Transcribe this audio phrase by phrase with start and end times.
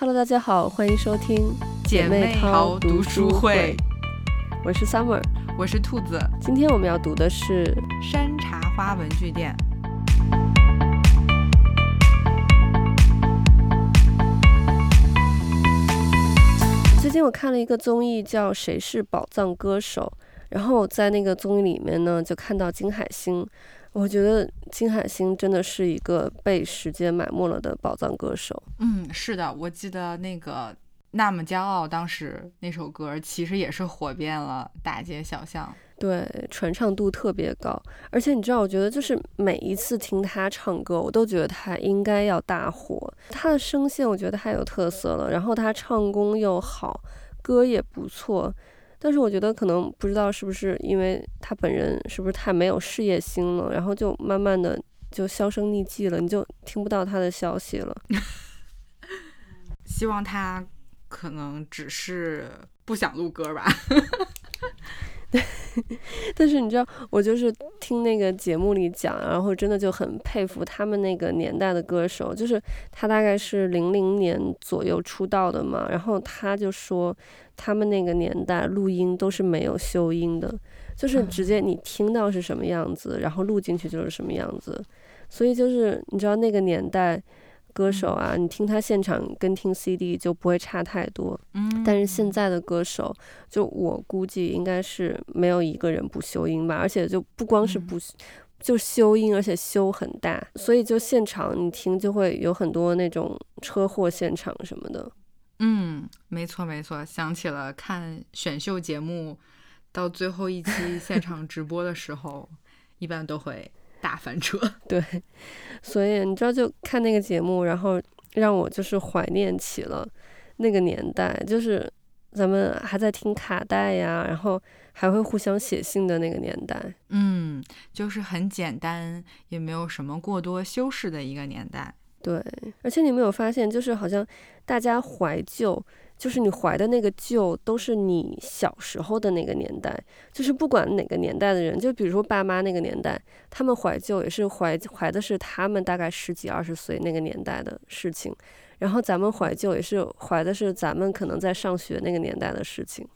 [0.00, 1.52] Hello，大家好，欢迎收听
[1.84, 3.76] 姐妹淘读书会。
[4.64, 5.20] 我是 Summer，
[5.58, 6.16] 我是兔子。
[6.40, 7.64] 今天我们要读的是
[8.00, 9.52] 《山茶花文具店》。
[17.02, 20.12] 最近我看了一个综艺，叫《谁是宝藏歌手》，
[20.50, 23.44] 然后在那个综艺里面呢，就看到金海心。
[23.98, 28.62] 我觉得金海心真的是一个被时间埋没了的宝藏歌手。
[28.78, 30.70] 嗯，是的，我记得那个
[31.10, 37.76] 《那么骄傲》，当时那首歌其实也是火遍了大街小巷，对，传唱度特别高。
[38.10, 43.12] 而且你知道，我觉得就是每一次听他唱歌，我都觉得他应该要大火。
[43.30, 47.00] 他的声线我觉得太有特色了，然后他唱功又好，
[47.42, 48.54] 歌也不错。
[48.98, 54.80] 但是我觉得可能不知道是不是因为他本人是不是太没有事业心了，然后就慢慢的
[55.10, 57.96] 就销声匿迹了，你就听不到他的消息了。
[59.86, 60.64] 希望他
[61.08, 62.50] 可能只是
[62.84, 63.66] 不想录歌吧。
[66.34, 77.14] 但是你知道，我就是听那个节目里讲，然后真的就很佩服他们那个年代的歌手，就是他大概是零零年左右出道的嘛，然后他就说
[77.56, 80.52] 他们那个年代录音都是没有修音的，
[80.96, 84.82] 就是直接你听到是什么样子，然后录进去就是什么样子，
[85.28, 87.22] 所以就是你知道那个年代。
[87.78, 91.40] 歌手啊，你听他现场跟听 CD 就不会差太多。
[91.54, 93.14] 嗯，但是现在的歌手，
[93.48, 97.96] 就我估计应该是没有一个人不修音吧，而且就不光是不，
[98.58, 105.08] 就修音，而且修很大，所以就现场你听就会有很多那种车祸现场什么的。
[105.60, 109.38] 嗯，没错没错，想起了看选秀节目
[109.92, 112.48] 到最后一期现场直播的时候，
[112.98, 113.70] 一般都会。
[114.00, 115.02] 大翻车， 对，
[115.82, 118.00] 所以你知道，就看那个节目，然后
[118.34, 120.06] 让我就是怀念起了
[120.56, 121.90] 那个年代，就是
[122.32, 124.60] 咱们还在听卡带呀，然后
[124.92, 126.94] 还会互相写信的那个年代。
[127.08, 131.94] 嗯，就是很简单，也没有什么过多修饰的一个年代。
[132.22, 132.42] 对，
[132.82, 134.26] 而且你没有发现，就是好像
[134.64, 135.84] 大家怀旧。
[136.18, 139.98] 就是你怀的那个旧，都是你小时候的那个年代。
[140.32, 143.18] 就是不管哪个年代的人，就比如说爸妈那个年代，
[143.48, 148.34] 他们怀旧也是怀怀的是他们大概十几二十岁那个年代的事情。
[148.78, 153.06] 然后咱们怀旧也是怀的是咱们可能在上学那个年代的事情。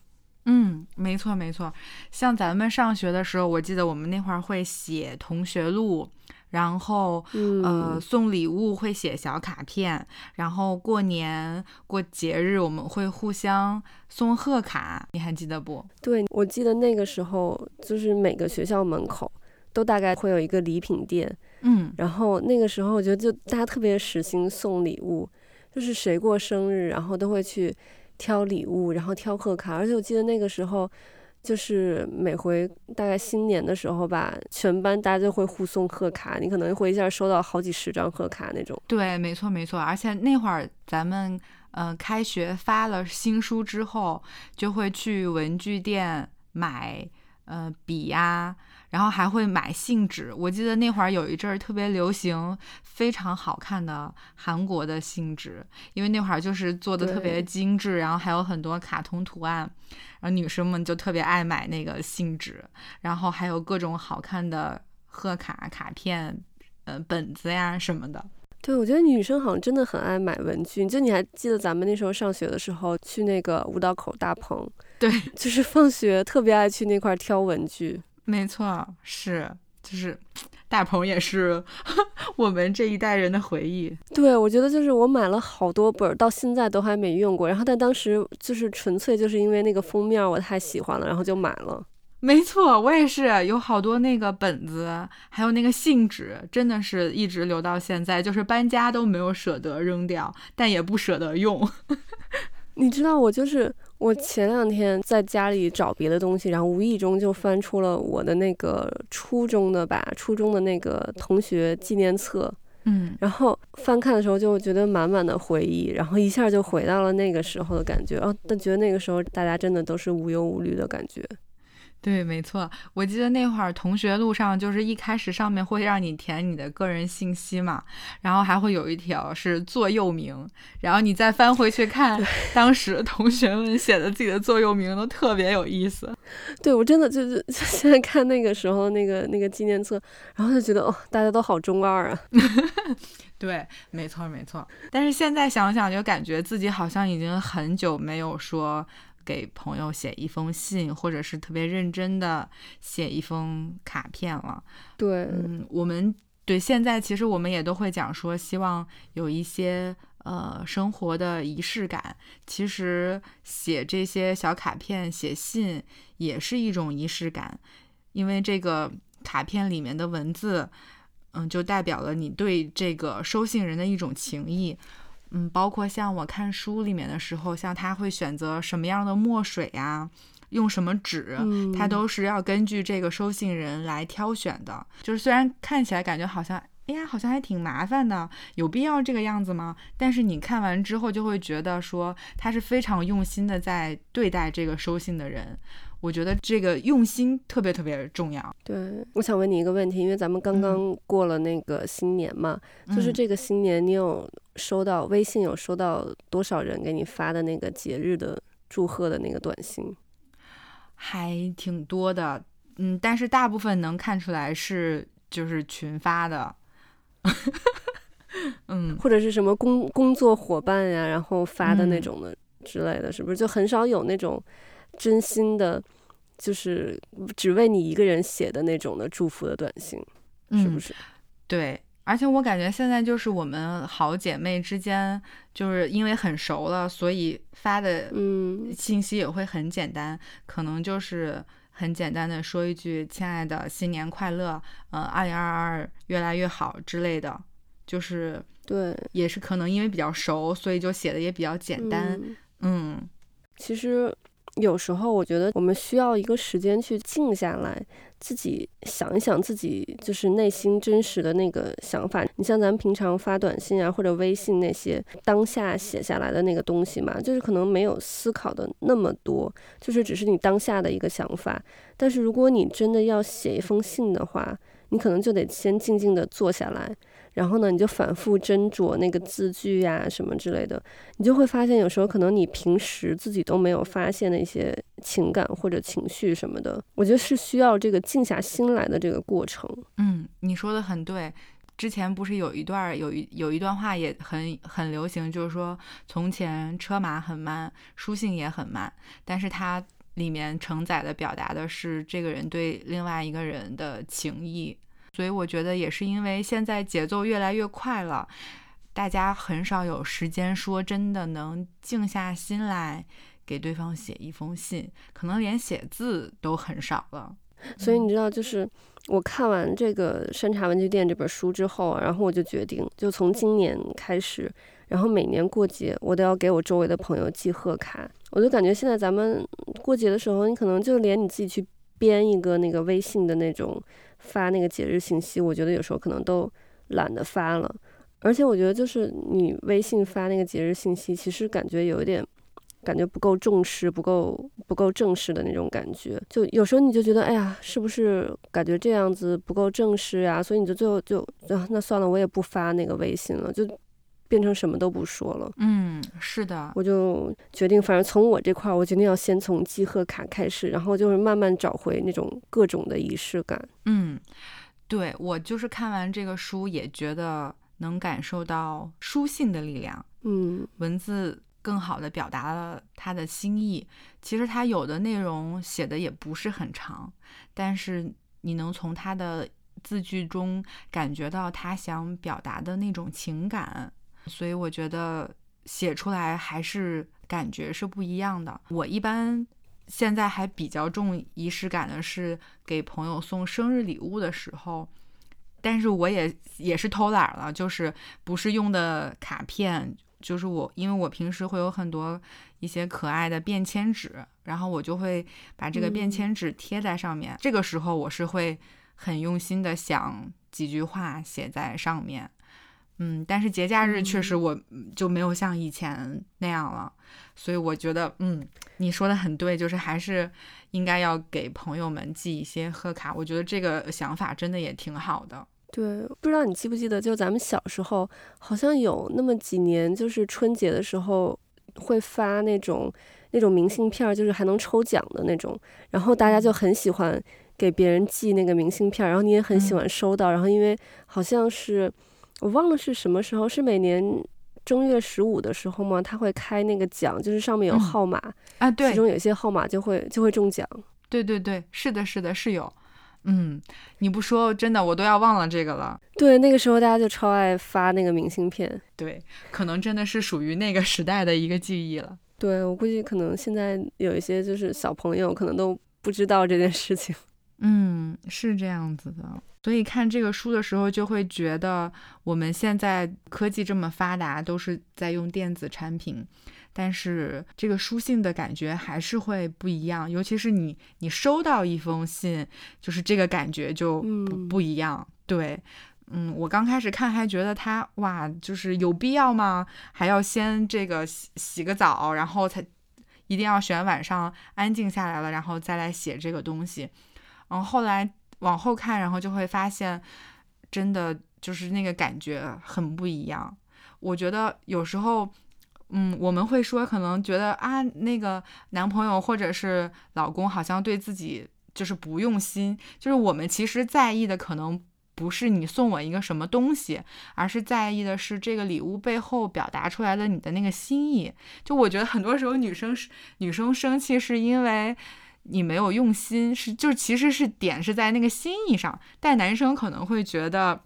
[0.46, 1.72] 嗯，没错没错。
[2.10, 6.08] 像咱们上学的时候，我记得我们那会儿会写同学录。
[6.52, 7.22] 然后，
[7.62, 15.84] 呃，送礼物会写小卡片，然后过年过节日我们会互相送贺卡，你还记得不？
[16.00, 19.30] 对，我记得那个时候就是每个学校门口
[19.72, 25.28] 都大概会有一个礼品店，嗯，然后那个时候我觉得就大家特别实行送礼物，
[25.74, 27.74] 就是谁过生日，然后都会去
[28.18, 30.90] 挑礼物，然后挑贺卡，而且我记得那个时候。
[31.42, 38.80] 就是每回大概新年的时候吧，全班大家就会互送贺卡，你可能会一下收到好几十张贺卡那种。
[38.86, 41.38] 对，没错没错，而且那会儿咱们
[41.72, 44.22] 嗯开学发了新书之后，
[44.54, 47.08] 就会去文具店买
[47.52, 48.56] 呃笔呀。
[48.92, 55.64] 然后还会买信纸，我记得那会儿有一阵儿特别流行非常好看的韩国的信纸，
[55.94, 59.60] 因为那会儿就是做的特别精致，然后还有很多卡通图案，
[60.20, 62.62] 然后女生们就特别爱买那个信纸，
[63.00, 66.38] 然后还有各种好看的贺卡、卡片、
[66.84, 68.22] 呃本子呀什么的。
[68.60, 74.70] 对，我觉得女生好像真的很爱买文具，就你还记得咱们那时候上学的时候去那个五道口大棚，
[75.02, 78.00] 对， 就是放学特别爱去那块挑文具。
[78.24, 79.50] 没错，是
[79.82, 80.16] 就是
[80.68, 81.62] 大鹏也是
[82.36, 83.92] 我们这一代人的回忆。
[84.14, 87.48] 对，我觉得就是我买了好多本，到现在都还没用过。
[87.48, 91.84] 然后但当时就是纯粹就是因为那个封面我太喜欢了，然后就买了。
[92.20, 101.68] 没错，我也是有好多那个本子，还有那个信纸，真的是一直留到现在，就是搬家都没有舍得扔掉，但也不舍得用。
[102.74, 112.52] 你知道我就是我前两天在家里找别的东西，然后无意中就翻出了我的那个初中的吧，初中的那个同学纪念册，
[112.84, 121.22] 嗯，然后翻看的时候就觉得满满的回忆，然后一下就回到了那个时候的感觉，哦，但觉得那个时候大家真的都是无忧无虑的感觉。
[122.02, 127.80] 对，没错，我记得那会儿同学录上就是一开始上面会让你填你的个人信息嘛，
[128.22, 130.36] 然后还会有一条是座右铭，
[130.80, 132.20] 然后你再翻回去看
[132.52, 136.12] 当时同学们写的自己的座右铭都特别有意思。
[136.60, 140.02] 对，我真的就是 现在看那个时候那个那个纪念册，
[140.34, 142.18] 然后就觉得哦，大家都好中二啊。
[143.38, 144.66] 对，没错没错。
[144.90, 148.86] 但是现在想想，就感觉自己好像已经很久没有说
[149.24, 152.48] 给朋友写一封信，或者是特别认真的
[152.80, 154.62] 写一封卡片了。
[154.96, 156.14] 对，嗯，我们
[156.44, 162.16] 对现在其实我们也都会讲说，希望有一些呃生活的仪式感。
[162.46, 165.82] 其实写这些小卡片、写信
[166.18, 167.58] 也是一种仪式感，
[168.12, 168.92] 因为这个
[169.24, 170.68] 卡片里面的文字。
[171.34, 174.76] 嗯，就代表了你对这个收信人的一种情谊。
[175.34, 180.08] 嗯，包括像我看书里面的时候，像他会选择什么样的墨水呀，
[180.50, 181.38] 用什么纸，
[181.76, 184.86] 他都是要根据这个收信人来挑选的。
[185.02, 189.74] 就是虽然看起来感觉好像，哎呀，好像还挺麻烦的，有必要这个样子吗？
[189.96, 195.58] 但是你看完之后就会觉得说，他是非常用心的在对待这个收信的人。
[196.02, 198.56] 我觉得这个用心特别特别重要。
[198.64, 198.76] 对，
[199.12, 208.36] 我想问你一个问题，因为咱们刚刚过了那个新年嘛，嗯、就是这个新年，你有收到微信有收到多少人给你发的那个节日的
[208.68, 209.96] 祝贺的那个短信？
[210.96, 212.42] 还挺多的，
[212.78, 216.52] 嗯，但是大部分能看出来是就是群发的，
[218.66, 223.36] 嗯，或者是什么工工作伙伴呀，然后发的那种的之类的，是不是？
[223.36, 224.42] 就很少有那种。
[224.98, 225.82] 真心的，
[226.38, 227.00] 就是
[227.36, 229.98] 只为你一个人写的那种的祝福的短信，
[230.52, 230.92] 是不是？
[230.92, 230.96] 嗯，
[231.46, 235.20] 对，而且我感觉现在就是我们好姐妹之间，
[235.54, 238.72] 就是因为很熟了，所以发的嗯。
[238.76, 244.60] 信息也会很简单，嗯，可能就是很简单的说一句“亲爱的，新年快乐”，
[244.90, 247.38] 呃，二零二二越来越好之类的，
[247.86, 252.18] 就是对，也是可能因为比较熟，所以就写的也比较简单，
[252.60, 253.08] 嗯，嗯，
[253.56, 254.14] 其实。
[254.56, 257.80] 有时候我觉得我们需要一个时间去静下来，
[258.20, 262.22] 自己想一想自己就是内心真实的那个想法。
[262.36, 269.50] 你像咱们平常发短信啊或者微信那些当下写下来的那个东西嘛，就是可能没有思考的那么多，
[269.80, 271.62] 就是只是你当下的一个想法。
[271.96, 274.58] 但是如果你真的要写一封信的话，
[274.90, 276.94] 你可能就得先静静的坐下来。
[277.34, 280.82] 然后呢，你就反复斟酌那个字句呀，什么之类的，
[281.16, 289.68] 你就会发现，有时候可能你平时自己都没有发现的一些情感或者情绪什么的，我觉得是需要这个静下心来的这个过程。
[289.98, 291.32] 嗯，你说的很对。
[291.78, 295.76] 之前不是有一段有一有一段话也很很流行，就是说
[296.06, 298.92] 从前车马很慢，书信也很慢，
[299.24, 299.82] 但是它
[300.14, 304.76] 里面承载的表达的是这个人对另外一个人的情谊。
[305.14, 308.26] 所以我觉得也是因为现在节奏越来越快了，
[308.94, 313.04] 大家很少有时间说真的能静下心来
[313.44, 317.36] 给对方写一封信，可能连写字都很少了。
[317.76, 318.66] 所以你知道，就是
[319.08, 324.50] 我看完这个《山茶文具店》这本书之后，然后我就决定，就从今年开始，
[324.88, 328.10] 然后每年过节我都要给我周围的朋友寄贺卡。
[328.30, 329.46] 我就感觉现在咱们
[329.82, 331.66] 过节的时候，你可能就连你自己去
[331.98, 333.78] 编一个那个微信的那种。
[334.22, 336.50] 发那个节日信息，我觉得有时候可能都
[336.88, 337.74] 懒得发了，
[338.20, 342.26] 而且我觉得就是你微信发那个节日信息，其实感觉有一点，
[342.82, 346.20] 感觉不够重视，不够不够正式的那种感觉。
[346.28, 350.42] 就有时候你就觉得，哎呀，是不是感觉这样子不够正式呀？
[350.42, 353.68] 所以你就最后就啊，那算了，我也不发那个微信了，就。
[354.32, 355.52] 变成什么都不说了。
[355.58, 363.62] 嗯，是的，我就决定，反正从我这块，我决定要先从寄贺卡开始，然后就是慢慢找回那种各种的仪式感。
[363.84, 364.18] 嗯，
[364.88, 370.02] 对，我就是看完这个书，也觉得能感受到书信的力量。
[370.22, 373.86] 嗯，文字更好的表达了他的心意。
[374.22, 377.12] 其实他有的内容写的也不是很长，
[377.52, 378.10] 但是
[378.40, 379.46] 你能从他的
[379.84, 383.92] 字句中感觉到他想表达的那种情感。
[384.26, 385.30] 所以我觉得
[385.64, 388.60] 写出来还是感觉是不一样的。
[388.68, 389.46] 我一般
[389.88, 394.88] 现在还比较重仪式感的是给朋友送生日礼物的时候，
[395.60, 397.92] 但是我也也是偷懒了，就是
[398.24, 402.20] 不是用的卡片，就是我因为我平时会有很多
[402.60, 405.24] 一些可爱的便签纸，然后我就会
[405.56, 407.34] 把这个便签纸贴在上面。
[407.34, 407.38] 嗯。
[407.40, 408.58] 这个时候我是会
[408.94, 412.30] 很用心的想几句话写在上面。
[413.04, 414.56] 嗯，但是节假日确实我
[414.94, 417.02] 就没有像以前那样了，嗯、
[417.34, 420.30] 所以我觉得，嗯，你说的很对，就是还是
[420.70, 423.12] 应该要给朋友们寄一些贺卡。
[423.12, 425.44] 我觉得这个想法真的也挺好的。
[425.72, 431.36] 对，不知道你记不记得，就咱们小时候好像有那么几年，就是春节的时候
[431.74, 432.92] 会发那种
[433.32, 435.58] 那种明信片，就是还能抽奖的那种，
[435.90, 437.20] 然后大家就很喜欢
[437.58, 441.92] 给别人寄那个明信片，然后你也很喜欢收到，嗯、然后因为好像是。
[442.42, 444.02] 我忘了是什么时候，是每年
[444.64, 446.02] 正月十五的时候吗？
[446.02, 450.68] 他会开那个奖，就是上面有号码、嗯、啊，对，其中有些号码就会就会中奖。
[451.08, 452.70] 对对对，是的，是的，是有。
[453.22, 453.62] 嗯，
[453.98, 455.96] 你不说真的，我都要忘了这个了。
[456.16, 458.82] 对，那个时候大家就超爱发那个明信片。
[458.96, 459.22] 对，
[459.52, 462.18] 可能真的是属于那个时代的一个记忆了。
[462.38, 467.14] 对，我估计可能现在有一些就是小朋友可能都不知道这件事情。
[467.62, 469.42] 嗯，是这样子的。
[469.64, 471.90] 所以看这个书的时候，就会觉得
[472.24, 476.26] 我们现在科技这么发达，都是在用电子产品。
[476.72, 482.44] 但是这个书信的感觉还是会不一样，尤其是你你收到一封信，
[482.80, 485.06] 就是这个感觉就不、嗯、不一样。
[485.26, 485.56] 对，
[486.08, 489.64] 嗯，我刚开始看还觉得他哇，就是有必要吗？
[489.92, 492.64] 还要先这个洗洗个澡，然后才
[493.28, 496.88] 一定要选晚上安静下来了，然后再来写这个东西。
[497.52, 500.00] 然后后来往后看，然后就会发现，
[500.70, 503.54] 真的就是那个感觉很不一样。
[504.00, 505.28] 我觉得有时候。
[505.94, 514.82] 嗯，我们会说，可能觉得啊，那个男朋友或者是老公好像对自己就是不用心，就是我们其实在意的可能
[515.14, 517.02] 不是你送我一个什么东西，
[517.34, 521.30] 而是在意的是这个礼物背后表达出来的你的那个心意。
[521.62, 524.96] 就我觉得很多时候女生是女生生气是因为
[525.44, 530.82] 你没有用心，是就其实是点是在那个心意上，但男生可能会觉得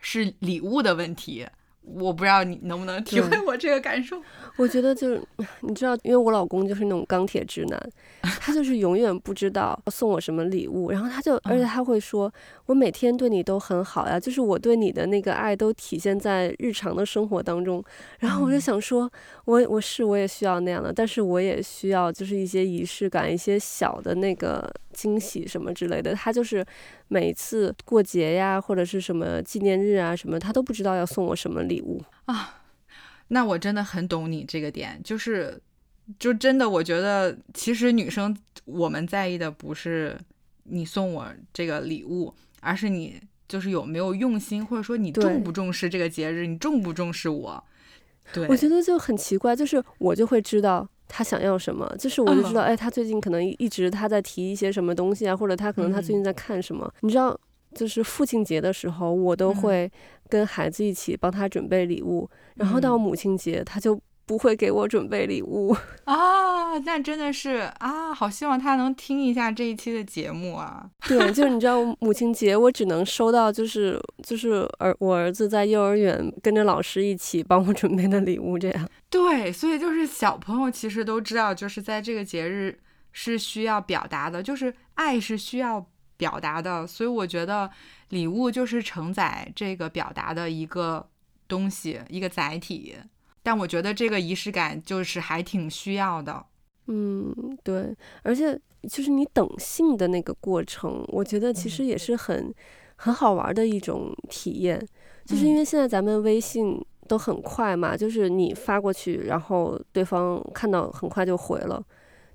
[0.00, 1.46] 是礼物的问题。
[1.82, 4.20] 我不知道你能不能体会我这个感受。
[4.56, 5.22] 我觉得就是，
[5.62, 7.92] 你知道，因为我老公就是那种钢铁直男，
[8.40, 12.32] 他就是永远不知道送我什么礼物，然后他就，而且他会说，
[12.66, 17.82] 我每天对你都很好呀，就是我对你的那个爱都体现在日常的生活当中。
[18.18, 19.10] 然后我就想说，
[19.46, 26.14] 我我是我也需要那样的，但是我也需要就是一些仪式感，一些小的那个惊喜什么之类的。
[26.14, 26.64] 他就是
[27.12, 32.62] 每次过节呀，或者是什么纪念日啊什么，他都不知道要送我什么礼物啊。
[33.28, 35.60] 那我真的很懂你这个点，就是，
[36.20, 40.16] 就真的我觉得，其实女生我们在意的不是
[40.64, 47.64] 你送我这个礼物，而是你就是有没有用心，或者说你重不重视这个节日，你重不重视我。
[48.32, 57.38] 对，我觉得就很奇怪，就是我就会知道他想要什么，就是我就知道，哎，他最近可能一直他在提一些什么东西啊，或者他可能他最近在看什么，嗯、你知道。
[57.72, 59.88] 就是父亲节的时候，我都会
[60.28, 63.96] 跟孩子一起帮他准备礼物，嗯、然后到母亲节，他就
[64.30, 66.78] 不会给我准备礼物 啊。
[66.84, 70.88] 那真的是啊，好希望他能听一下这一期的节目啊。
[71.08, 78.88] 对，就是你知道，母亲节我只能收到就是就是儿我儿子在幼儿园跟着老师一起帮我准备的礼物这样。
[79.10, 82.78] 对，所以就是小朋友其实都知道，就是在这个节日
[83.10, 85.84] 是需要表达的，就是爱是需要。
[86.20, 87.70] 表达的，所以我觉得
[88.10, 91.08] 礼物就是承载这个表达的一个
[91.48, 92.94] 东西，一个载体。
[93.42, 96.44] 但我觉得这个仪式感就是还挺需要的。
[96.86, 102.54] 嗯，对，而且就是你等信的那个过程，我觉得其实也是很、嗯、
[102.96, 104.80] 很好玩的一种体验。
[105.24, 111.84] 就是因为现在咱们微信都很快嘛，就是你发过去，然后对方看到很快就回了，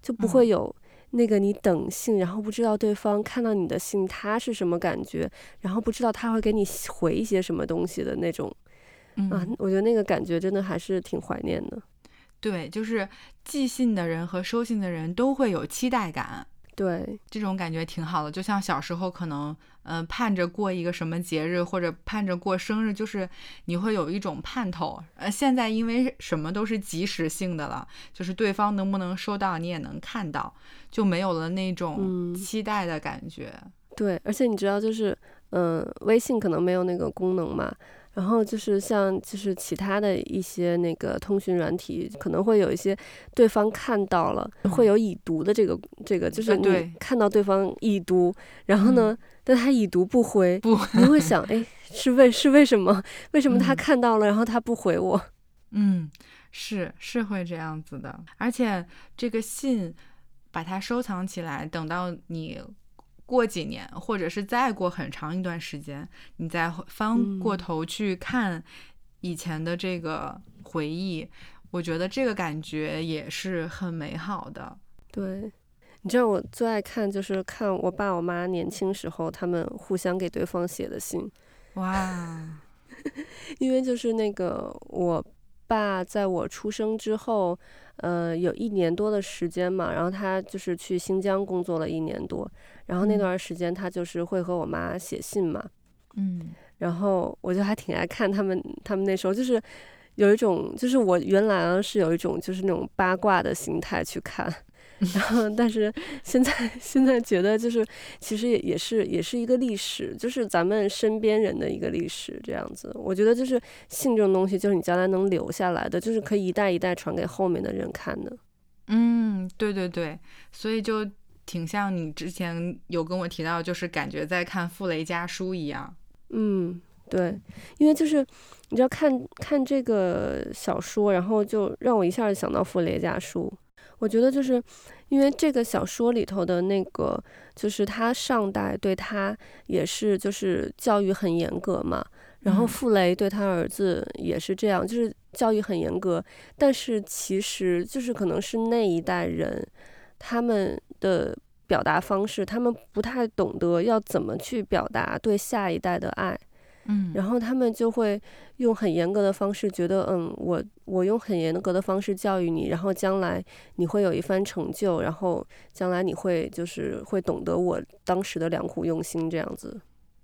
[0.01, 0.73] 就不会有。
[1.11, 5.29] 那个你等信，然后不知道对方看到你的信他是什么感觉，
[5.61, 8.53] 然后不知道他会给你回一些什么东西的那种，
[9.15, 11.81] 嗯、啊，我觉得那个感觉真的还是挺怀念的。
[12.39, 13.07] 对，就是
[13.43, 16.45] 寄信的人和收信的人都会有期待感。
[16.75, 23.27] 对，这种感觉挺好的，就像小时候可能，嗯、呃，盼着过一个什么节日，或者盼着过生日，就是
[23.63, 25.01] 你会有一种盼头。
[25.15, 30.53] 呃，现在因为什么都是即时性的了，就是对方能不能收到，你也能看到，
[30.91, 33.53] 就没有了那种期待的感觉。
[33.63, 35.17] 嗯、对，而且你知道，就是，
[35.51, 37.73] 嗯、呃，微信可能没有那个功能嘛。
[38.15, 42.97] 然后就是像就是其他的一些那个通讯软体，可能会有一些
[43.33, 48.33] 对方看到了会有已读的这个这个，就是你看到对方已读，
[48.65, 53.03] 然后呢，但他已读不回，不，你会想，哎，是为是为什么？
[53.31, 55.21] 为什么他看到了，然后他不回我？
[55.71, 56.09] 嗯，
[56.51, 58.85] 是是会这样子的，而且
[59.17, 59.93] 这个信
[60.51, 62.59] 把它收藏起来，等到你。
[63.25, 68.63] 过几年，或者是再过很长一段时间，你再翻过头去看
[69.21, 71.29] 以前的这个回忆，嗯，
[71.71, 74.77] 我觉得这个感觉也是很美好的。
[75.11, 75.51] 对，
[76.01, 81.31] 你知道我最爱看就是看我爸我妈年轻时候他们互相给对方写的信。
[81.73, 82.61] 哇，
[83.59, 85.25] 因为就是那个我
[85.67, 87.57] 爸在我出生之后，
[87.97, 92.49] 呃，有一年多的时间嘛，然后他就是去新疆工作了一年多。
[92.85, 95.63] 然后那段时间他就是会和我妈写信嘛，
[96.15, 96.39] 嗯，
[96.77, 99.61] 然后我就还挺爱看他们，他们那时候就是
[100.15, 104.53] 有一种，就是我原来啊是有一种就是那种八卦的心态去看。
[104.99, 107.85] 然 后，但是现在现在觉得就是，
[108.19, 112.89] 其实也也是也是一个历史，就是咱们身边人的一个历史这样子。
[112.95, 113.59] 我觉得就是
[113.89, 118.37] 性这种东西，就是你将来能留下来的，就是可以一代一代传给后面的人看的。
[118.87, 120.17] 嗯，对对对，
[120.51, 121.05] 所以就
[121.45, 125.93] 挺像你之前有跟我提到，就是感觉在看傅雷家书一样。
[126.29, 127.37] 嗯，对，
[127.79, 128.25] 因为就是
[128.69, 133.51] 你知道看看这个小说，然后就让我一下就想到傅雷家书。
[134.05, 134.61] 我觉得就是，
[135.09, 137.19] 因为这个小说里头的那个，
[137.55, 139.35] 就是他上代对他
[139.65, 142.05] 也是就是教育很严格嘛，
[142.41, 146.23] 然后傅雷对他儿子也是这样，就是教育很严格，
[146.55, 149.65] 但是其实就是可能是那一代人
[150.19, 151.35] 他们的
[151.65, 156.37] 表达方式，他们不太懂得要怎么去表达对下一代的爱。
[156.87, 158.21] 嗯，然后他们就会
[158.57, 163.43] 用很严格的方式，觉得嗯，我我用很严格的方式教育你，然后将来
[163.75, 169.81] 你会有一番成就，然后将来你会就是会懂得我当时的良苦用心这样子。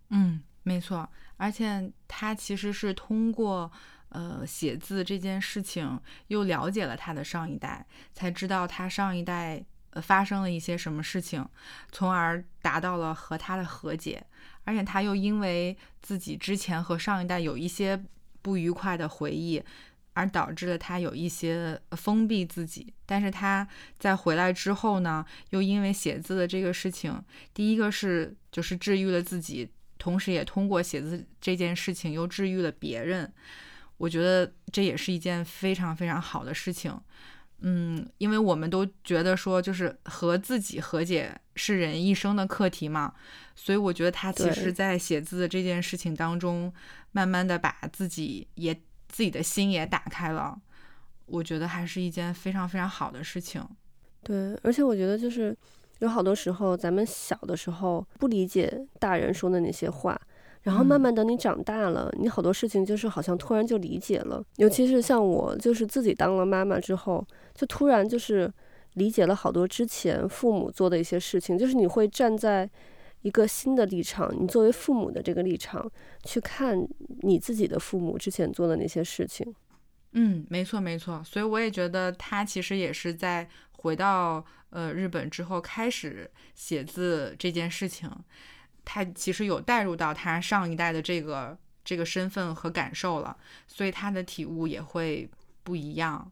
[0.10, 3.72] 嗯，没错，而且他其实是通过
[4.10, 11.44] 呃写字这件事情，又了解了他的上一代，才知道他上一代呃发生了一些什么事情，
[11.92, 14.24] 从而达到了和他的和解。
[14.64, 18.02] 而且他又因为自己之前和上一代有一些
[18.42, 19.62] 不愉快的回忆，
[20.14, 22.94] 而导致了他有一些封闭自己。
[23.06, 27.22] 但是他在回来之后呢，又因为写字的这个事情，
[27.54, 33.32] 第一个是就是治愈了自己，同时也通过写字这件事情又治愈了别人。
[33.98, 36.98] 我觉得这也是一件非常非常好的事情。
[37.60, 43.14] 嗯，因为我们都觉得说，就是和自己和解是人一生的课题嘛，
[43.56, 46.72] 所以我觉得他其实，在写字的这件事情当中，
[47.12, 48.74] 慢慢的把自己也
[49.08, 50.60] 自己的心也打开了，
[51.26, 53.62] 我觉得还是一件非常非常好的事情。
[54.24, 55.56] 对，而且我觉得就是
[56.00, 60.20] 有好多时候，咱们小的时候不理解大人说的那些话。
[60.64, 64.44] 然后慢慢等你长大了，嗯，你好多事情就是好像突然就理解了。
[64.58, 68.48] 尤其是像我，就是自己当了妈妈之后，就突然就是
[68.94, 71.58] 理解了好多之前父母做的一些事情。
[71.58, 72.70] 就是你会站在
[73.22, 75.90] 一个新的立场，你作为父母的这个立场
[76.24, 76.88] 去看
[77.22, 79.54] 你自己的父母之前做的那些事情。
[80.14, 81.24] 嗯，没错没错。
[81.24, 88.10] 所以我也觉得他其实也是在回到呃日本之后开始写字这件事情。
[88.84, 95.30] 他其实有带入到他上一代的这个这个身份和感受了，所以他的体悟也会
[95.64, 96.32] 不一样。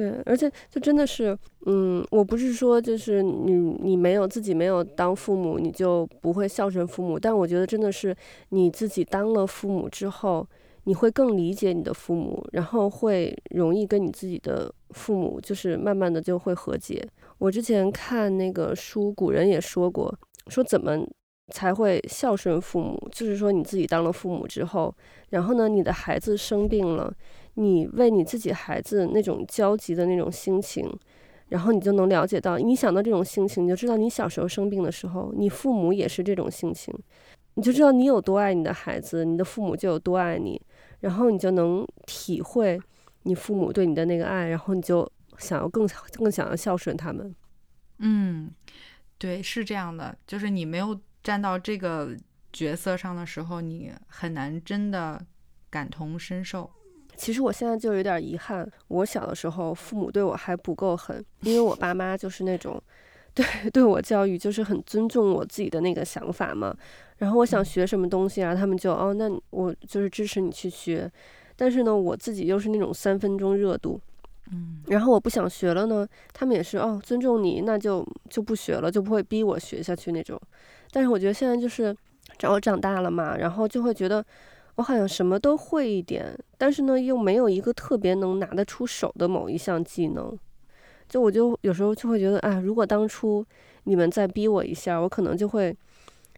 [0.00, 1.36] 对，而且就真的是，
[1.66, 8.16] 嗯，我不是说就是你你没有自己没有当父母，你就不会孝顺父母，但我觉得真的是
[8.48, 10.48] 你自己当了父母之后，
[10.84, 17.06] 你会更理解你的父母，然后会容易跟你自己的父母就是慢慢的就会和解。
[17.36, 21.06] 我之前看那个书，古人也说过，说怎么。
[21.52, 24.94] 才会孝顺父母，就是说你自己当了父母之后，
[25.30, 27.12] 然后呢，你的孩子生病了，
[27.54, 30.88] 你为你自己孩子那种焦急的那种心情，
[31.48, 36.94] 然后你就能了解到，你想到这种心情，你就知道你小时候生病的时候，你父母也是这种心情，
[37.54, 40.60] 你就知道你有多爱你的孩子，你的父母就有多爱你，
[41.00, 42.80] 然后你就能体会
[43.24, 47.34] 你父母对你的那个爱，然后你就想要更更想要孝顺他们。
[47.98, 48.50] 嗯，
[49.18, 50.98] 对，是这样的，就是你没有。
[51.22, 52.16] 站到这个
[52.50, 55.22] 角色上的时候，你很难真的
[55.68, 56.70] 感同身受。
[57.20, 62.82] 其实我现在就有点遗憾，我小的时候父母对我还不够狠，因为我爸妈就是那种
[63.34, 66.74] 对 对我教育就是很尊重我自己的那个想法嘛。
[67.18, 71.12] 然后我想学什么东西啊，他们就哦，那我就是支持你去学。
[71.56, 74.00] 但是呢，我自己又是那种三分钟热度，
[74.50, 80.40] 嗯，然后我不想学了呢，他们也是哦，尊重你，那就就不学了，就不会逼我学下去那种。
[80.90, 81.94] 但是我觉得现在就是，
[82.38, 84.24] 长我长大了嘛，然后就会觉得
[84.76, 90.36] 我好像什么都会一点，但是呢又没有一个特别能拿得出手的某一项技能，
[91.08, 93.44] 就我就有时候就会觉得，哎，如果当初
[93.84, 95.76] 你们再逼我一下，我可能就会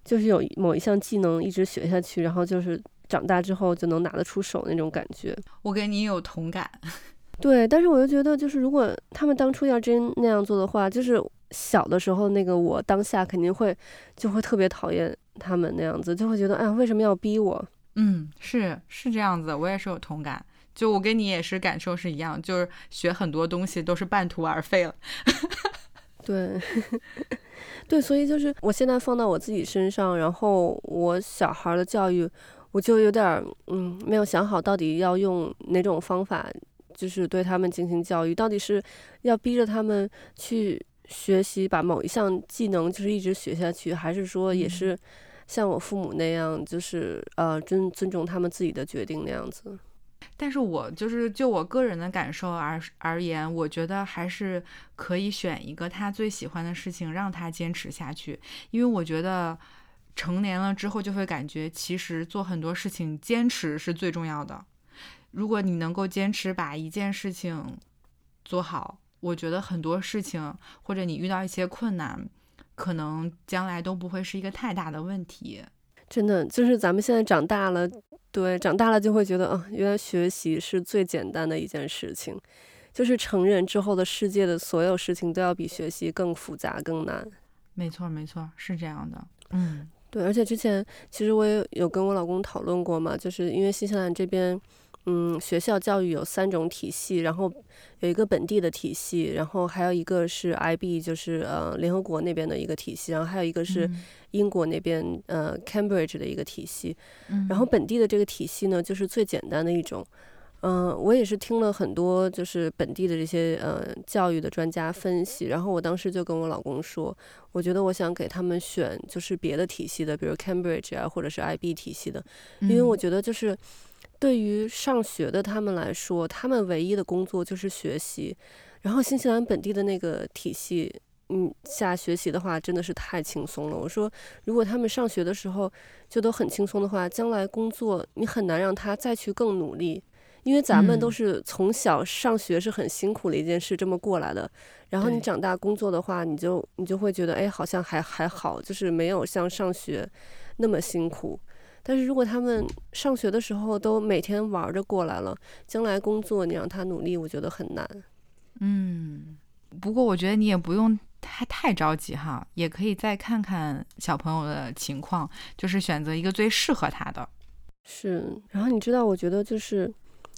[0.04, 5.36] 就是有某一项技能一直学下去，然后就是长大之后就能拿得出手那种感觉。
[5.62, 6.68] 我跟你有同感，
[7.40, 11.22] 对，但是我又觉得就是如果他们当初要真那样做的话，就是。
[11.54, 13.76] 小的时候，那个我当下肯定会
[14.16, 17.62] 就会特别讨厌他们那样子，就会觉得哎，为什么要逼我？
[17.96, 20.44] 嗯，是是这样子，我也是有同感。
[20.74, 24.94] 就我跟你也是感受是一样，就是学很多东西都是半途而废了。
[26.24, 26.58] 对，
[27.86, 32.26] 对，所以就是我现在放到我自己身上，然后我小孩的教育，
[32.70, 36.50] 我就有点嗯，没有想好到底要用哪种方法，
[36.94, 38.82] 就是对他们进行教育，到底是
[39.22, 44.98] 要逼着他们去学习，把某一项技能就是一直学下去，还是说也是
[45.52, 49.78] 像我父母那样，就是呃尊尊重他们自己的决定那样子？
[50.36, 54.62] 但是我就是就我个人的感受而而言，我觉得还是
[54.96, 59.58] 可以选一个他最喜欢的事情，让他坚持下去，因为我觉得。
[60.14, 64.62] 成年了之后，就会感觉其实做很多事情坚持是最重要的。
[65.30, 67.78] 如果你能够坚持把一件事情
[68.44, 72.28] 做好，我觉得很多事情或者你遇到一些困难，
[72.74, 75.62] 可能将来都不会是一个太大的问题。
[76.08, 77.88] 真的，就是咱们现在长大了，
[78.30, 82.38] 对，长大了就会觉得，啊，原来学习是最简单的一件事情。
[82.92, 87.26] 就是成人之后的世界的所有事情都要比学习更复杂、更难。
[87.72, 89.26] 没错，没错，是这样的。
[89.50, 89.88] 嗯。
[90.10, 94.60] 对，而且之前其实我也有跟我老公讨论过嘛，就是因为新西兰这边，
[95.06, 97.52] 嗯，学校教育有三种体系，然后
[98.00, 103.90] 有一个本地的体系，然后还有一个是 IB，就是呃联合国那边的一个体系，然后还有一个是
[104.30, 106.96] 英国那边呃 Cambridge 的一个体系，
[107.48, 110.06] 然后本地的这个体系呢，就是最简单的一种。
[110.64, 117.12] 嗯、呃，我也是听了很多就是本地的这些呃教育的专家分析，然后我当时就跟我老公说，
[117.50, 122.24] 我觉得我想给他们选就是别的体系的，比如 Cambridge 啊，或者是 IB 体系的，
[122.60, 123.58] 因为我觉得就是
[124.22, 128.36] 对于上学的他们来说，他们唯一的工作就是学习，
[128.82, 130.94] 然后新西兰本地的那个体系，
[131.30, 133.76] 嗯，下学习的话真的是太轻松了。
[133.76, 134.08] 我说，
[134.44, 135.68] 如果他们上学的时候
[136.08, 140.00] 就都很轻松的话，将来工作你很难让他再去更努力。
[140.44, 144.48] 因为咱们都是从小上学是很辛苦的一件事，这么过来的。
[144.90, 150.08] 然后你长大工作的话，你就你就会觉得，哎，好像还还好，就是没有像上学
[150.58, 151.40] 那么辛苦。
[151.82, 157.86] 但是如果他们上学的时候都每天玩着过来了，将来工作你让他努力，我觉得很难。
[158.60, 159.36] 嗯，
[159.80, 167.28] 不过我觉得你也不用太太着急哈，也可以再看看小朋友的情况，就是选择一个最适合他的。
[167.84, 169.92] 是，然后你知道，我觉得就是。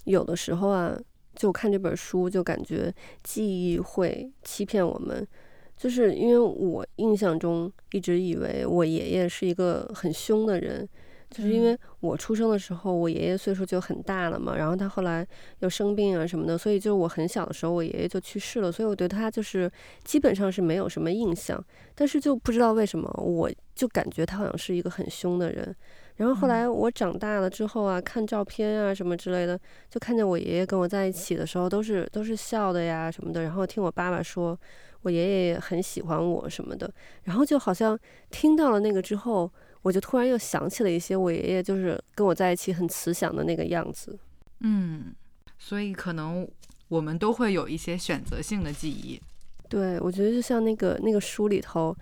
[0.05, 0.95] 有的时候啊，
[1.33, 5.27] 就看这本书，就感觉记忆会欺骗我们，
[5.75, 10.87] 就是因为我印象中一直以为我爷爷是一个很凶的人，
[11.35, 15.27] 就是因为我出生的时候，我爷爷岁数就很大了嘛，然后他后来
[15.59, 19.69] 又生病啊什么的，所以就是我很小的时候，我爷爷就去世了，所以我对他就是
[20.05, 21.61] 基本上是没有什么印象，
[21.93, 25.75] 但是就不知道为什么，我就感觉他好像是一个很凶的人。
[26.15, 33.43] 然后后来我长大了之后啊，看照片啊什么之类的，就看见我爷爷跟我在一起的时候，都是都是笑的呀什么的。
[33.43, 34.57] 然后听我爸爸说，
[35.01, 36.89] 我爷爷也很喜欢我什么的。
[37.23, 37.99] 然后就好像
[38.31, 39.51] 听到了那个之后，
[39.85, 44.17] 我就突然又想起了一些我爷爷就是跟我在一起很慈祥的那个样子。
[44.61, 45.13] 嗯，
[45.59, 46.47] 所以可能
[46.87, 49.21] 我们都会有一些选择性的记忆。
[49.69, 51.95] 对，我觉得就像那个那个书里头，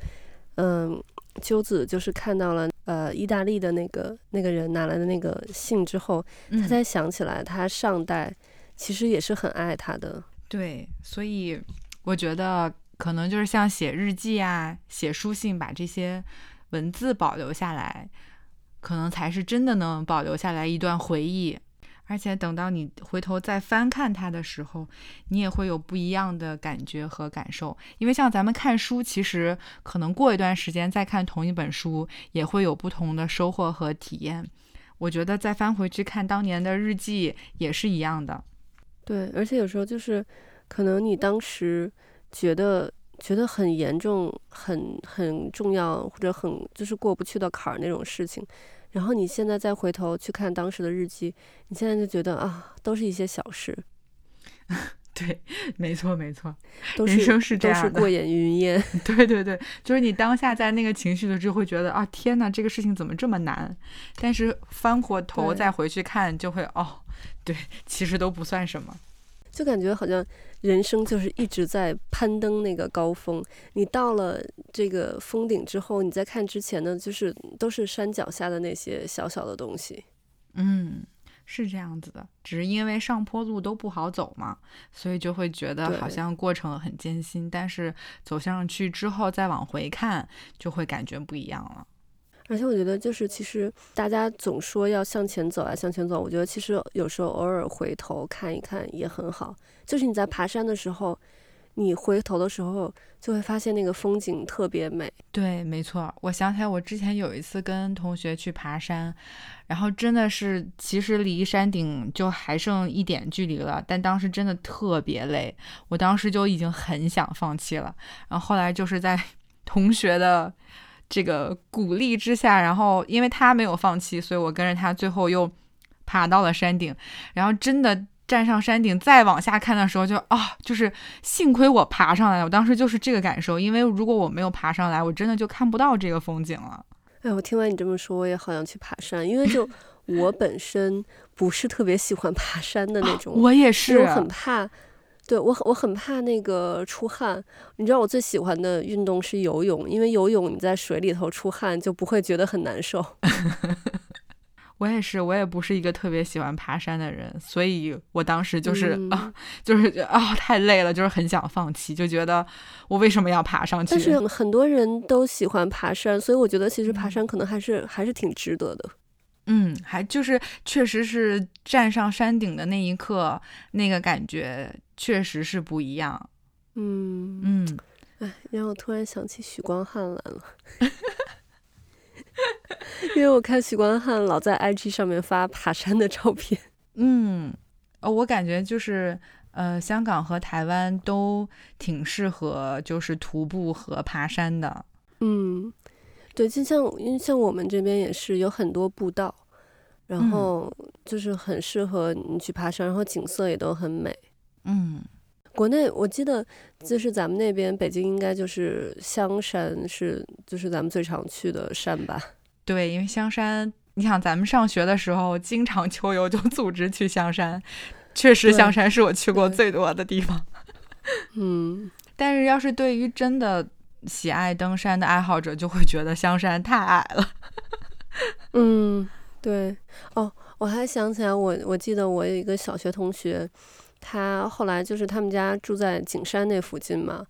[0.56, 1.04] 嗯。
[1.42, 8.32] 秋子就是看到了呃意大利的那个那个人拿来的那个信之后，他才想起来他上代
[8.76, 10.10] 其实也是很爱他的。
[10.10, 10.24] 嗯。
[10.48, 11.60] 对，所以
[12.04, 16.24] 我觉得可能就是像写日记啊、写书信，把这些
[16.74, 18.10] 文字保留下来，
[18.82, 21.58] 可能才是真的能保留下来一段回忆。
[22.08, 24.86] 而且等到你回头再翻看它的时候，
[25.30, 27.76] 你也会有不一样的感觉和感受。
[27.98, 34.46] 因为像咱们看书，其实可能过一段时间再看同一本书，也会有不同的收获和体验。
[34.98, 38.44] 我觉得再翻回去看当年的日记也是一样的。
[39.06, 40.24] 对，而且有时候就是
[40.68, 41.90] 可能你当时
[42.34, 42.92] 觉得
[43.24, 48.46] 觉得很严重、很很重要或者很就是过不去的坎儿那种事情。
[48.92, 51.34] 然后你现在再回头去看当时的日记，
[51.70, 53.74] 你现在就觉得啊，都是一些小事。
[55.16, 55.42] 对，
[55.78, 56.54] 没错没错，
[56.98, 58.84] 人生是这样的，都是过眼云烟。
[59.06, 63.74] 对对对，就是你当下在那个情绪的时候，会觉得啊，天哪，这个事情怎么这么难？
[64.20, 67.00] 但是翻过头再回去看，就会哦，
[67.46, 67.56] 对，
[67.86, 68.94] 其实都不算什么。
[69.54, 70.26] 就感觉好像
[70.62, 73.42] 人生就是一直在攀登那个高峰，
[73.74, 80.04] 你到了这个峰顶之后，你再看之前的，就是都是山脚下的那些小小的东西。
[80.56, 81.06] 嗯，
[81.46, 84.58] 是这样子的，只是因为上坡路都不好走嘛，
[84.92, 87.48] 所以就会觉得好像过程很艰辛。
[87.48, 91.86] 但是走上去之后再往回看，就会感觉不一样了。
[92.50, 96.22] 而且我觉得，就是其实大家总说要向前走啊，向前走。
[96.22, 99.56] 我觉得其实有时候偶尔回头看一看也很好。
[99.86, 101.18] 就是你在爬山的时候，
[101.76, 105.12] 你回头的时候就会发现那个风景特别美。
[105.32, 106.14] 对，没错。
[106.22, 109.14] 我想起来，我之前有一次跟同学去爬山，
[109.68, 115.56] 然后真的是其实离山顶就还剩一点距离了，但当时真的特别累，
[115.88, 117.96] 我当时就已经很想放弃了。
[118.28, 119.20] 然后后来就是在
[119.66, 120.54] 同学的
[121.14, 125.48] 这个鼓励之下，然后因为他没有放弃，所以我跟着他最后又
[126.08, 126.96] 爬到了山顶，
[127.36, 128.06] 然后真的。
[128.26, 132.46] 站上山顶再往下看的时候就，就啊，就是幸亏我爬上来了。
[132.46, 136.84] 我当时就是这个感受，因为如果我没有爬上来，我真的就看不到这个风景了。
[137.24, 139.70] 哎，我听完你这么说，我也好想去爬山，因为就
[140.08, 141.04] 我本身
[141.36, 143.34] 不是特别喜欢爬山的那种。
[143.36, 144.68] 我也是，我很怕，
[145.26, 147.44] 对，我很我很怕那个出汗。
[147.78, 153.04] 你知道我最喜欢的运动是游泳，因为游泳你在水里头出汗就不会觉得很难受。
[154.80, 159.34] 我也是，我也不是一个特别喜欢爬山的人，所以我当时就是、嗯、啊，
[159.64, 162.46] 就是啊、哦，太累了，就是很想放弃，就觉得
[162.90, 163.92] 我为什么要爬上去？
[163.92, 168.90] 但是很多人都喜欢爬山，所以我觉得其实爬山可能还是、嗯、还是挺值得的。
[169.48, 176.30] 嗯，还就是确实是站上山顶的那一刻，那个感觉确实是不一样。
[176.76, 177.78] 嗯嗯，
[178.20, 180.44] 哎，让我突然想起许光汉来了。
[183.16, 186.60] 因为我看许光汉老在 IG 上面发爬山的照片，
[186.96, 187.54] 嗯，
[188.02, 189.20] 我感觉就是
[189.52, 194.86] 呃，香港和台湾都挺适合就是徒步和爬山的，
[195.20, 195.72] 嗯，
[196.36, 199.34] 对，就像因为像我们这边也是有很多步道，
[200.08, 200.72] 然后
[201.06, 204.16] 就是很适合你去爬山，然后景色也都很美，
[204.66, 205.02] 嗯，
[205.56, 206.46] 国内我记得
[206.84, 212.20] 就是咱们那边北京应该就是香山是就是咱们最常去的山吧。
[212.66, 217.62] 对，因为香山，你想咱们上学的时候，经常秋游就组织去香山，
[218.16, 220.44] 确实香山是我去过最多的地方。
[221.36, 223.68] 嗯，但是要是对于真的
[224.08, 227.30] 喜爱登山的爱好者，就会觉得香山太矮了。
[228.54, 229.08] 嗯，
[229.42, 229.76] 对。
[230.16, 233.50] 哦，我还想起来我，我我记得我有一个小学同学，
[234.00, 237.26] 他后来就是他们家住在景山那附近嘛。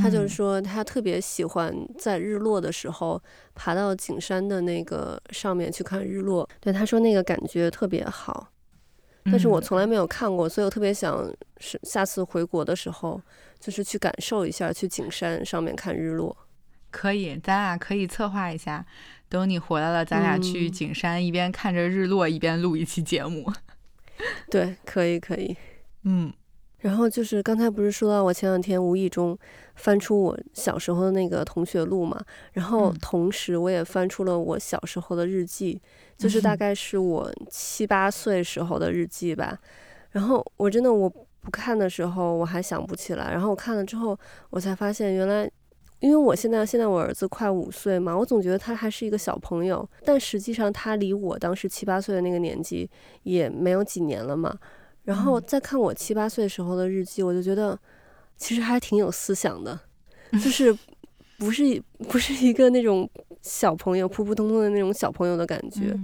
[0.00, 3.20] 他就是说，他特别喜欢在日落的时候
[3.56, 6.48] 爬到景山的那个上面去看日落。
[6.60, 8.46] 对，他说那个感觉特别好，
[9.24, 13.20] 但是我从来没有看过，所以我特别想是下次回国的时候，
[13.58, 16.36] 就是去感受一下，去景山上面看日落。
[16.90, 18.84] 可以，咱俩可以策划一下，
[19.28, 23.52] 等你回来了，咱俩去景山，一边看着日落，一边录一期节目。
[24.50, 25.56] 对，可以，可以，
[26.04, 26.32] 嗯。
[26.80, 29.38] 然后就是刚才不是说到我前两天无意中
[29.76, 32.18] 翻出我小时候的那个同学录嘛，
[32.52, 35.80] 然后同时我也翻出了我小时候的日记，
[36.16, 39.58] 就是大概是我七八岁时候的日记吧。
[40.10, 45.50] 然后我真的我不看的时候我还想不起来，然后我看了之后我才发现原来，
[46.00, 52.88] 因为我现在现在我儿子快五岁嘛，我总觉得他还是一个小朋友，但实际上他离我当时七八岁的那个年纪
[53.22, 54.56] 也没有几年了嘛。
[55.10, 57.76] 然后再看我七八岁时候的日记，我就觉得
[58.36, 59.76] 其实还挺有思想的，
[60.32, 60.72] 就是
[61.36, 63.10] 不是不是一个那种
[63.42, 65.98] 小朋友普普通通的那种小朋友的感觉。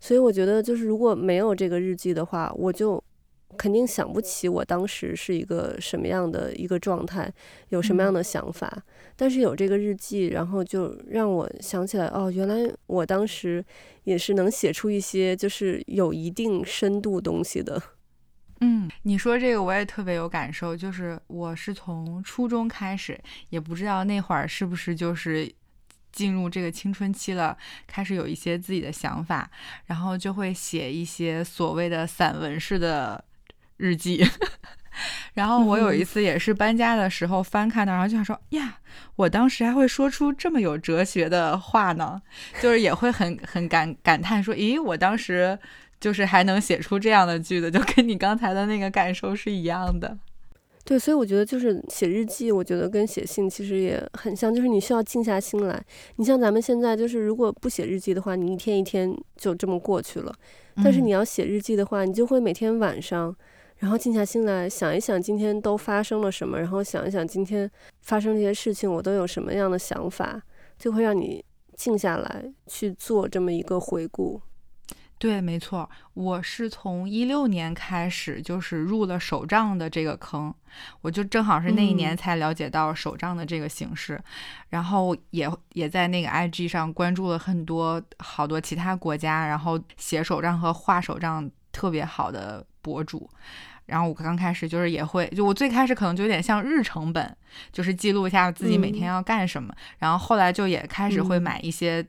[0.00, 3.00] 所以我觉得就是如果没有这个日记的话，我就
[3.56, 7.32] 肯定想不起我当时是一个什么样的一个状态，
[7.68, 8.82] 有什么样的想法。
[9.14, 13.64] 但是有这个日记，然后就让我想起来，哦，原来我当时
[14.04, 17.80] 也是能写出一些就是有一定深度东西的。
[18.62, 23.18] 嗯，你说这个我也特别有感受，就是我是从初中开始，
[23.48, 25.50] 也不知道那会儿是不是就是
[26.12, 29.50] 进入这个青春期了，开始有一些自己的想法，
[29.86, 33.24] 然后就会写一些所谓的散文式的
[33.78, 34.22] 日记。
[35.32, 38.78] 然后我有一次也是搬家的时候翻看到，然后就想说呀，
[39.16, 42.20] 我当时还会说出这么有哲学的话呢，
[42.60, 45.58] 就是也会很很感感叹说，咦，我当时。
[46.00, 50.18] 就是还能写出这样的句子，就跟你刚才的那个感受是一样的。
[50.82, 55.80] 对，所以我觉得就是写日记，我觉得跟写信其实也很像，就是你需要静下心来。
[56.16, 60.34] 你像咱们现在，就是如果不写日记的话，你一天一天就这么过去了。
[60.82, 63.36] 但是你要写日记的话，你就会每天晚上，
[63.76, 70.42] 然后静下心来想一想今天都发生了什么，然后想一想今天发生这些事情我都有什么样的想法，
[70.78, 71.44] 就会让你
[71.76, 74.40] 静下来去做这么一个回顾。
[75.20, 80.52] 对，没错，我是从一六年开始，就是入了手账的这个坑，
[81.02, 84.24] 我就正好是那一年才了解到手账的这个形式，嗯、
[84.70, 93.28] 然后也也在那个 IG 上关注了很多好多其他国家，然后写手账和画手账特别好的博主，
[93.84, 97.36] 然后我刚开始就是也会，就我最开始可能就有点像日程本，
[97.70, 99.70] 就是记录一下自己每天要干什么。
[99.70, 102.02] 嗯、然后后来就也开始会买一些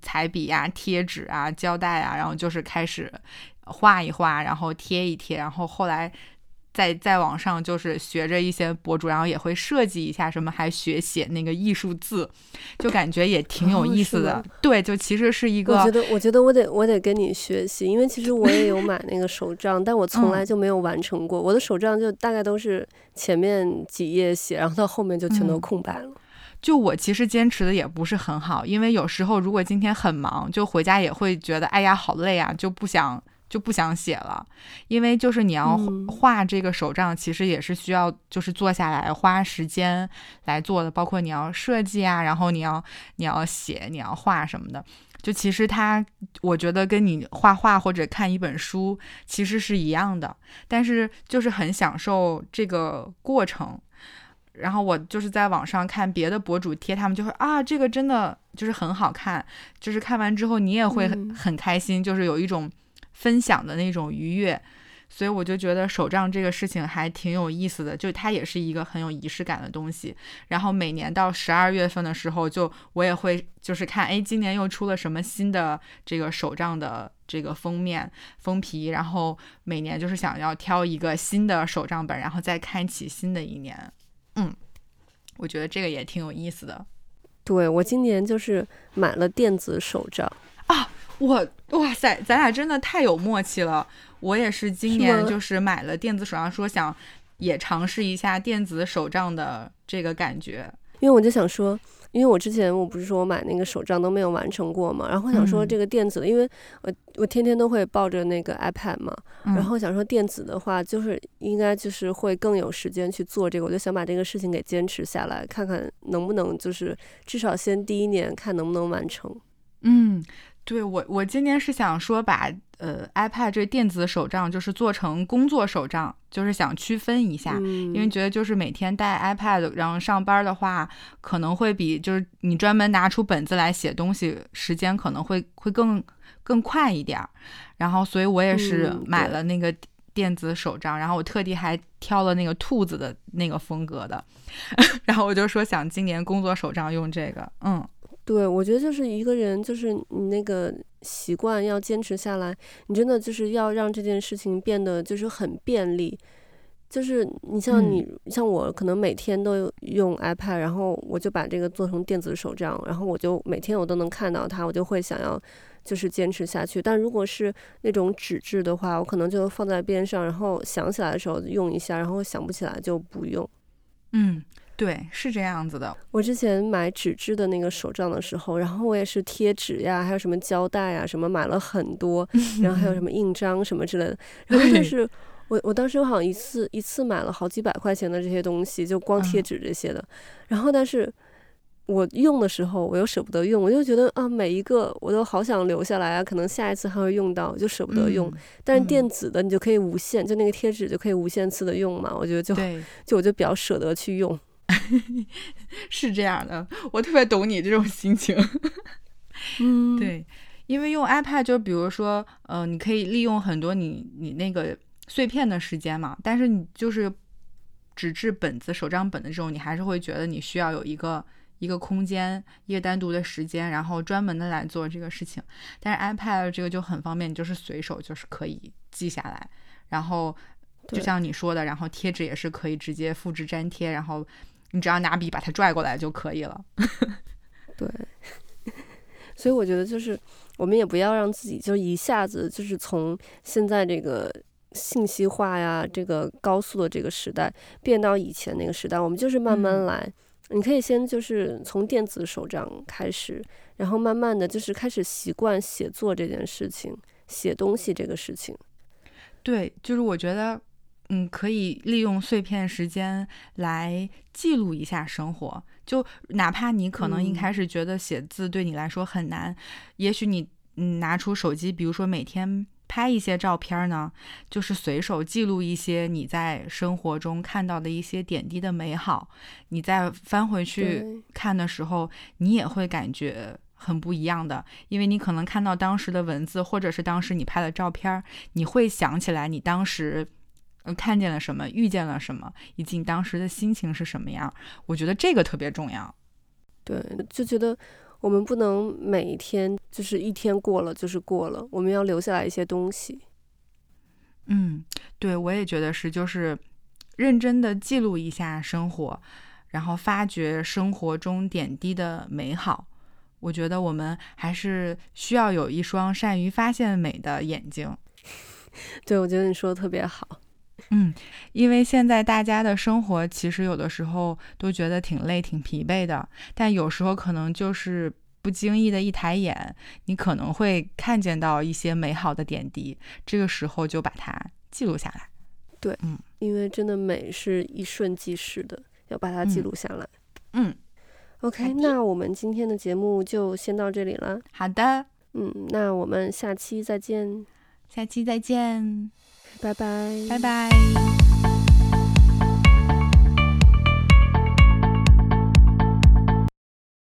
[0.00, 3.12] 彩笔呀、贴纸啊、胶带啊，然后就是开始
[3.64, 6.10] 画一画，然后贴一贴，然后后来。
[6.74, 12.26] 再再往上就是学着一些博主，然后也会设计一下什么，还学写那个艺术字，
[12.78, 14.36] 就感觉也挺有意思的。
[14.36, 15.74] 哦、对，就其实是一个。
[15.74, 21.38] 我觉得，我觉得我得我得跟你学习，因为其实我也有买那个手账，但我从来就没有完成过。
[21.42, 26.06] 嗯、我的手账就大概都是前面几页写，然后到后面就全都空白了。
[26.06, 26.14] 嗯、
[26.62, 33.22] 就我其实坚持的也不是很好，因为有时候如果今天很忙，就回家也会觉得哎呀好累啊，就不想。
[33.52, 34.46] 就不想写了，
[34.88, 40.08] 因为就是你要画这个手账，其实也是需要就是坐下来花时间
[40.46, 42.82] 来做的，包括你要设计啊，然后你要
[43.16, 44.82] 你要写，你要画什么的。
[45.20, 46.02] 就其实它，
[46.40, 50.34] 我觉得跟你画画或者看一本书其实是一样的，
[50.66, 53.78] 但是就是很享受这个过程。
[54.54, 59.44] 然后我就是在网上看别的博主贴，他们就会啊，这个真的就是很好看，
[59.80, 62.70] 就是看完之后你也会很很开心，就是有一种。
[63.14, 64.60] 分享的那种愉悦，
[65.08, 70.16] 所以我就觉得手账这个事情还挺有意思的，就它也是一个很有仪式感的东西。
[70.48, 83.92] 然后每年到十二月份的时候，就我也会就是看，哎，今年又出了什么新的这个手账的这个封面封皮，然后每年就是想要挑一个新的手账本，然后再开启新的一年。
[84.36, 84.54] 嗯，
[85.36, 86.84] 我觉得这个也挺有意思的。
[87.44, 90.30] 对，我今年就是买了电子手账
[90.66, 90.88] 啊。
[91.18, 93.86] 我哇塞，咱俩真的太有默契了。
[94.20, 96.94] 我也是今年就是买了电子手账，说想
[97.38, 100.72] 也尝试一下电子手账的这个感觉。
[101.02, 101.76] 因为我就想说，
[102.12, 106.48] 因为我之前我不是说我买那个手账都没有完成过嘛，然后想说这个电子的，嗯、因为
[106.82, 109.12] 我我天天都会抱着那个 iPad 嘛，
[109.44, 119.34] 嗯、然后想说电子的话就是应该就是会更有时间去做这个，我就想把这个事情给坚持下来，看看能不能就是至少先第一年看能不能完成。
[119.80, 120.22] 嗯。
[120.64, 122.48] 对我，我今年是想说把
[122.78, 130.88] 呃 iPad 这电子手账就是做成工作手账，就是想区分一下，嗯、因为觉得就是每天带 iPad 然后上班的话，
[131.20, 136.02] 可能会比就是你专门拿出本子来写东西时间可能会会更
[136.44, 137.28] 更快一点儿。
[137.76, 139.74] 然后所以我也是买了那个
[140.14, 144.24] 电子手账，嗯、然后我特地还挑了那个兔子的那个风格的，
[145.06, 147.84] 然后我就说想今年工作手账用这个，嗯。
[148.24, 152.56] 对，我觉得就是一个人，就是你那个习惯要坚持下来，
[152.86, 156.16] 你真的就是要让这件事情变得就是很便利。
[156.88, 165.40] 就是你像你、嗯、像我，可能每天都用 iPad，然后我就把这个做成电子手账，然后我就每天我都能看到它，我就会想要
[165.82, 166.82] 就是坚持下去。
[166.82, 173.48] 但如果是那种纸质的话，我可能就放在边上，然后想起来的时候用一下，然后想不起来就不用。
[174.12, 174.42] 嗯。
[174.84, 175.96] 对，是这样子的。
[176.10, 182.28] 我之前买纸质的那个手账的时候，然后我也是贴纸呀，还有什么胶带啊，什么买了很多，
[182.60, 184.18] 然后还有什么印章什么之类的。
[184.48, 185.08] 然后就是
[185.46, 190.04] 我，我当时我好像一次一次买了好几百块钱的这些东西，就光贴纸这些的。
[190.48, 191.12] 然后，但是
[191.86, 198.32] 我用的时候，我又舍不得用，我就觉得啊，每一个我都好想留下来啊，可能下一次还会用到，就舍不得用。
[198.64, 202.14] 但是电子的你就可以无限，就那个贴纸就可以无限次的用嘛。
[202.16, 202.54] 我觉得就
[203.04, 204.38] 就我就比较舍得去用。
[205.90, 208.36] 是这样的，我特别懂你这种心情。
[209.60, 210.24] 嗯， 对，
[210.66, 214.76] 因为用 iPad 就比如说，呃，你可以利用很多你你那个
[215.08, 217.12] 碎片的时间嘛，但是你就是
[217.96, 221.24] 纸质本子、手账本的这种，你还是会觉得你需要有一个
[221.58, 225.42] 一个空间、一个单独的时间，然后专门的来做这个事情。
[225.80, 229.50] 但是 iPad 这个就很方便，你就是随手就是可以记下来，
[229.88, 230.34] 然后
[230.88, 234.26] 就像你说的，然后贴纸也是可以直接复制粘贴，然后。
[234.72, 236.64] 你只要拿笔把它拽过来就可以了。
[237.78, 237.88] 对，
[239.34, 240.18] 所以我觉得就是
[240.58, 244.30] 我们也不要让自己就一下子就是从现在这个
[244.72, 250.00] 信息化呀，这个高速的这个时代变到以前那个时代，我们就是慢慢来。
[250.50, 253.42] 嗯、你可以先就是从电子手账开始，
[253.76, 258.56] 然后慢慢的就是开始习惯写作这件事情，写东西这个事情。
[259.42, 260.60] 对，就是我觉得。
[261.14, 265.62] 嗯，可以利用碎片时间来记录一下生活。
[265.84, 269.56] 就哪怕你可能一开始觉得写字对你来说很难，嗯、
[269.96, 274.10] 也许你嗯拿出手机，比如说每天拍一些照片呢，
[274.48, 279.28] 就是随手记录一些你在生活中看到的一些点滴的美好。
[279.68, 290.26] 你再翻回去看的时候，你也会感觉很不一样的，因为你可能看到当时的文字，或者是当时你拍的照片，你会想起来你当时。
[290.82, 294.52] 呃，看见了什么，遇见了什么，以及你当时的心情是什么样。
[294.86, 296.14] 我觉得这个特别重要。
[296.84, 297.76] 对，就觉得
[298.20, 303.20] 我们不能每一天就是一天过了就是过了，我们要留下来一些东西。
[304.46, 304.84] 嗯，
[305.20, 306.58] 对，我也觉得是，就是
[307.16, 309.22] 认真的记录一下生活，
[309.68, 312.88] 然后发掘生活中点滴的美好。
[313.38, 317.96] 我觉得我们还是需要有一双善于发现美的眼睛。
[319.06, 320.26] 对，我觉得你说的特别好。
[320.92, 321.12] 嗯，
[321.52, 329.74] 因为现在大家的生活其实有的时候都觉得挺累、挺疲惫的，但有时候可能就是不经意的一抬眼，
[330.04, 334.40] 你可能会看见到一些美好的点滴，这个时候就把它
[334.70, 335.28] 记录下来。
[335.80, 340.06] 对，嗯，因为真的美是一瞬即逝的，要把它记录下来。
[340.52, 340.68] 嗯。
[340.68, 340.74] 嗯
[341.42, 344.38] OK，那我们今天的节目就先到这里了。
[344.52, 347.44] 好的，嗯，那我们下期再见。
[347.88, 349.10] 下期再见，
[349.62, 351.21] 拜拜，拜拜。